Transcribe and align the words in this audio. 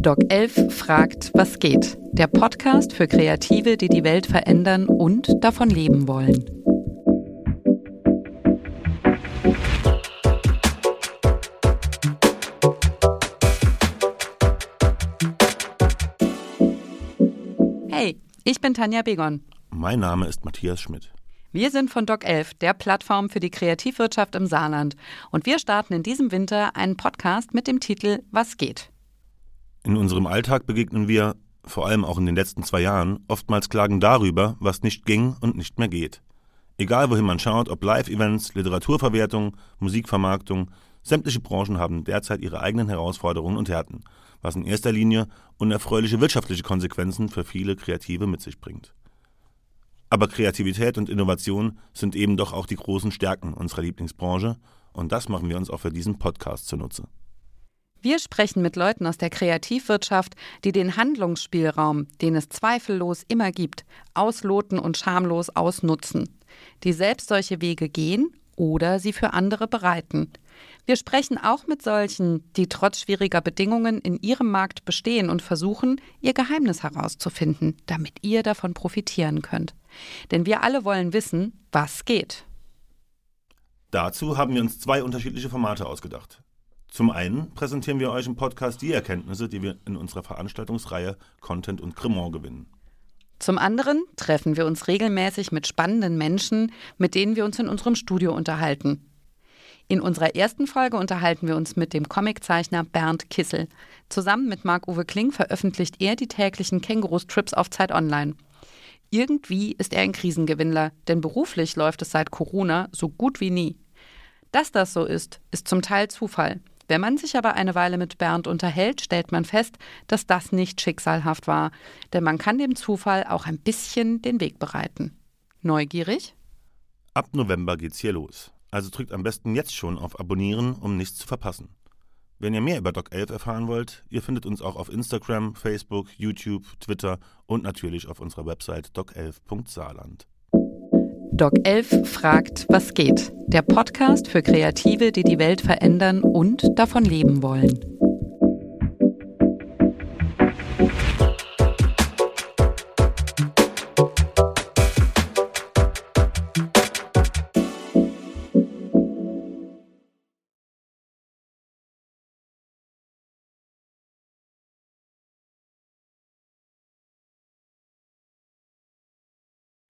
Doc 0.00 0.18
11 0.28 0.72
fragt, 0.72 1.32
was 1.34 1.58
geht? 1.58 1.98
Der 2.12 2.28
Podcast 2.28 2.92
für 2.92 3.08
Kreative, 3.08 3.76
die 3.76 3.88
die 3.88 4.04
Welt 4.04 4.26
verändern 4.26 4.86
und 4.86 5.28
davon 5.42 5.70
leben 5.70 6.06
wollen. 6.06 6.44
Hey, 17.90 18.20
ich 18.44 18.60
bin 18.60 18.74
Tanja 18.74 19.02
Begon. 19.02 19.42
Mein 19.70 19.98
Name 19.98 20.28
ist 20.28 20.44
Matthias 20.44 20.80
Schmidt. 20.80 21.12
Wir 21.50 21.72
sind 21.72 21.90
von 21.90 22.06
Doc 22.06 22.24
11, 22.24 22.54
der 22.54 22.72
Plattform 22.72 23.30
für 23.30 23.40
die 23.40 23.50
Kreativwirtschaft 23.50 24.36
im 24.36 24.46
Saarland. 24.46 24.94
Und 25.32 25.44
wir 25.44 25.58
starten 25.58 25.92
in 25.92 26.04
diesem 26.04 26.30
Winter 26.30 26.76
einen 26.76 26.96
Podcast 26.96 27.52
mit 27.52 27.66
dem 27.66 27.80
Titel 27.80 28.22
Was 28.30 28.58
geht? 28.58 28.92
In 29.84 29.96
unserem 29.96 30.26
Alltag 30.26 30.66
begegnen 30.66 31.08
wir, 31.08 31.36
vor 31.64 31.86
allem 31.86 32.04
auch 32.04 32.18
in 32.18 32.26
den 32.26 32.36
letzten 32.36 32.62
zwei 32.62 32.80
Jahren, 32.80 33.24
oftmals 33.28 33.68
Klagen 33.68 34.00
darüber, 34.00 34.56
was 34.60 34.82
nicht 34.82 35.06
ging 35.06 35.36
und 35.40 35.56
nicht 35.56 35.78
mehr 35.78 35.88
geht. 35.88 36.22
Egal 36.78 37.10
wohin 37.10 37.24
man 37.24 37.38
schaut, 37.38 37.68
ob 37.68 37.82
Live-Events, 37.82 38.54
Literaturverwertung, 38.54 39.56
Musikvermarktung, 39.78 40.70
sämtliche 41.02 41.40
Branchen 41.40 41.78
haben 41.78 42.04
derzeit 42.04 42.40
ihre 42.40 42.60
eigenen 42.60 42.88
Herausforderungen 42.88 43.56
und 43.56 43.68
Härten, 43.68 44.04
was 44.42 44.56
in 44.56 44.64
erster 44.64 44.92
Linie 44.92 45.26
unerfreuliche 45.56 46.20
wirtschaftliche 46.20 46.62
Konsequenzen 46.62 47.28
für 47.28 47.44
viele 47.44 47.76
Kreative 47.76 48.26
mit 48.26 48.40
sich 48.40 48.60
bringt. 48.60 48.94
Aber 50.10 50.28
Kreativität 50.28 50.96
und 50.96 51.08
Innovation 51.08 51.78
sind 51.92 52.16
eben 52.16 52.36
doch 52.36 52.52
auch 52.52 52.66
die 52.66 52.76
großen 52.76 53.10
Stärken 53.10 53.52
unserer 53.52 53.82
Lieblingsbranche 53.82 54.56
und 54.92 55.12
das 55.12 55.28
machen 55.28 55.48
wir 55.48 55.56
uns 55.56 55.70
auch 55.70 55.80
für 55.80 55.92
diesen 55.92 56.18
Podcast 56.18 56.66
zunutze. 56.66 57.08
Wir 58.00 58.18
sprechen 58.20 58.62
mit 58.62 58.76
Leuten 58.76 59.06
aus 59.06 59.18
der 59.18 59.30
Kreativwirtschaft, 59.30 60.34
die 60.64 60.72
den 60.72 60.96
Handlungsspielraum, 60.96 62.06
den 62.20 62.36
es 62.36 62.48
zweifellos 62.48 63.24
immer 63.26 63.50
gibt, 63.50 63.84
ausloten 64.14 64.78
und 64.78 64.96
schamlos 64.96 65.50
ausnutzen, 65.50 66.28
die 66.84 66.92
selbst 66.92 67.28
solche 67.28 67.60
Wege 67.60 67.88
gehen 67.88 68.32
oder 68.54 68.98
sie 69.00 69.12
für 69.12 69.32
andere 69.32 69.66
bereiten. 69.66 70.32
Wir 70.86 70.96
sprechen 70.96 71.38
auch 71.38 71.66
mit 71.66 71.82
solchen, 71.82 72.50
die 72.54 72.68
trotz 72.68 73.00
schwieriger 73.00 73.40
Bedingungen 73.40 74.00
in 74.00 74.20
ihrem 74.20 74.50
Markt 74.50 74.84
bestehen 74.84 75.28
und 75.28 75.42
versuchen, 75.42 76.00
ihr 76.20 76.34
Geheimnis 76.34 76.82
herauszufinden, 76.82 77.76
damit 77.86 78.14
ihr 78.22 78.42
davon 78.42 78.74
profitieren 78.74 79.42
könnt. 79.42 79.74
Denn 80.30 80.46
wir 80.46 80.62
alle 80.62 80.84
wollen 80.84 81.12
wissen, 81.12 81.52
was 81.72 82.04
geht. 82.04 82.44
Dazu 83.90 84.36
haben 84.36 84.54
wir 84.54 84.60
uns 84.60 84.80
zwei 84.80 85.02
unterschiedliche 85.02 85.48
Formate 85.48 85.86
ausgedacht. 85.86 86.42
Zum 86.90 87.10
einen 87.10 87.50
präsentieren 87.54 88.00
wir 88.00 88.10
euch 88.10 88.26
im 88.26 88.34
Podcast 88.34 88.82
die 88.82 88.92
Erkenntnisse, 88.92 89.48
die 89.48 89.62
wir 89.62 89.76
in 89.86 89.96
unserer 89.96 90.22
Veranstaltungsreihe 90.22 91.16
Content 91.40 91.80
und 91.80 91.94
Cremant 91.94 92.32
gewinnen. 92.32 92.66
Zum 93.38 93.58
anderen 93.58 94.02
treffen 94.16 94.56
wir 94.56 94.66
uns 94.66 94.88
regelmäßig 94.88 95.52
mit 95.52 95.66
spannenden 95.66 96.18
Menschen, 96.18 96.72
mit 96.96 97.14
denen 97.14 97.36
wir 97.36 97.44
uns 97.44 97.58
in 97.58 97.68
unserem 97.68 97.94
Studio 97.94 98.34
unterhalten. 98.34 99.04
In 99.86 100.00
unserer 100.00 100.34
ersten 100.34 100.66
Folge 100.66 100.96
unterhalten 100.96 101.46
wir 101.46 101.56
uns 101.56 101.76
mit 101.76 101.94
dem 101.94 102.08
Comiczeichner 102.08 102.84
Bernd 102.84 103.30
Kissel. 103.30 103.68
Zusammen 104.08 104.48
mit 104.48 104.64
Marc-Uwe 104.64 105.04
Kling 105.04 105.30
veröffentlicht 105.30 105.96
er 106.00 106.16
die 106.16 106.28
täglichen 106.28 106.80
Kängurus-Trips 106.80 107.54
auf 107.54 107.70
Zeit 107.70 107.92
Online. 107.92 108.34
Irgendwie 109.10 109.72
ist 109.72 109.94
er 109.94 110.02
ein 110.02 110.12
Krisengewinnler, 110.12 110.92
denn 111.06 111.22
beruflich 111.22 111.76
läuft 111.76 112.02
es 112.02 112.10
seit 112.10 112.30
Corona 112.30 112.88
so 112.92 113.08
gut 113.08 113.40
wie 113.40 113.50
nie. 113.50 113.76
Dass 114.52 114.72
das 114.72 114.92
so 114.92 115.04
ist, 115.04 115.40
ist 115.50 115.68
zum 115.68 115.80
Teil 115.80 116.08
Zufall. 116.08 116.60
Wenn 116.88 117.02
man 117.02 117.18
sich 117.18 117.36
aber 117.36 117.54
eine 117.54 117.74
Weile 117.74 117.98
mit 117.98 118.16
Bernd 118.16 118.46
unterhält, 118.46 119.02
stellt 119.02 119.30
man 119.30 119.44
fest, 119.44 119.76
dass 120.06 120.26
das 120.26 120.52
nicht 120.52 120.80
schicksalhaft 120.80 121.46
war, 121.46 121.70
denn 122.14 122.24
man 122.24 122.38
kann 122.38 122.56
dem 122.56 122.74
Zufall 122.76 123.24
auch 123.24 123.44
ein 123.44 123.58
bisschen 123.58 124.22
den 124.22 124.40
Weg 124.40 124.58
bereiten. 124.58 125.16
Neugierig? 125.60 126.34
Ab 127.12 127.28
November 127.32 127.76
geht's 127.76 127.98
hier 127.98 128.12
los. 128.12 128.52
Also 128.70 128.88
drückt 128.90 129.12
am 129.12 129.22
besten 129.22 129.54
jetzt 129.54 129.74
schon 129.74 129.98
auf 129.98 130.18
Abonnieren, 130.18 130.74
um 130.74 130.96
nichts 130.96 131.18
zu 131.18 131.26
verpassen. 131.26 131.68
Wenn 132.38 132.54
ihr 132.54 132.60
mehr 132.60 132.78
über 132.78 132.92
Doc 132.92 133.12
11 133.12 133.30
erfahren 133.30 133.66
wollt, 133.66 134.04
ihr 134.08 134.22
findet 134.22 134.46
uns 134.46 134.62
auch 134.62 134.76
auf 134.76 134.90
Instagram, 134.90 135.56
Facebook, 135.56 136.08
YouTube, 136.16 136.64
Twitter 136.80 137.18
und 137.46 137.64
natürlich 137.64 138.06
auf 138.06 138.20
unserer 138.20 138.46
Website 138.46 138.92
doc11.saarland. 138.94 140.26
Doc 141.32 141.52
11 141.64 142.08
fragt, 142.08 142.66
was 142.68 142.94
geht? 142.94 143.32
Der 143.46 143.62
Podcast 143.62 144.28
für 144.28 144.42
Kreative, 144.42 145.12
die 145.12 145.22
die 145.22 145.38
Welt 145.38 145.60
verändern 145.60 146.22
und 146.22 146.78
davon 146.78 147.04
leben 147.04 147.42
wollen. 147.42 147.97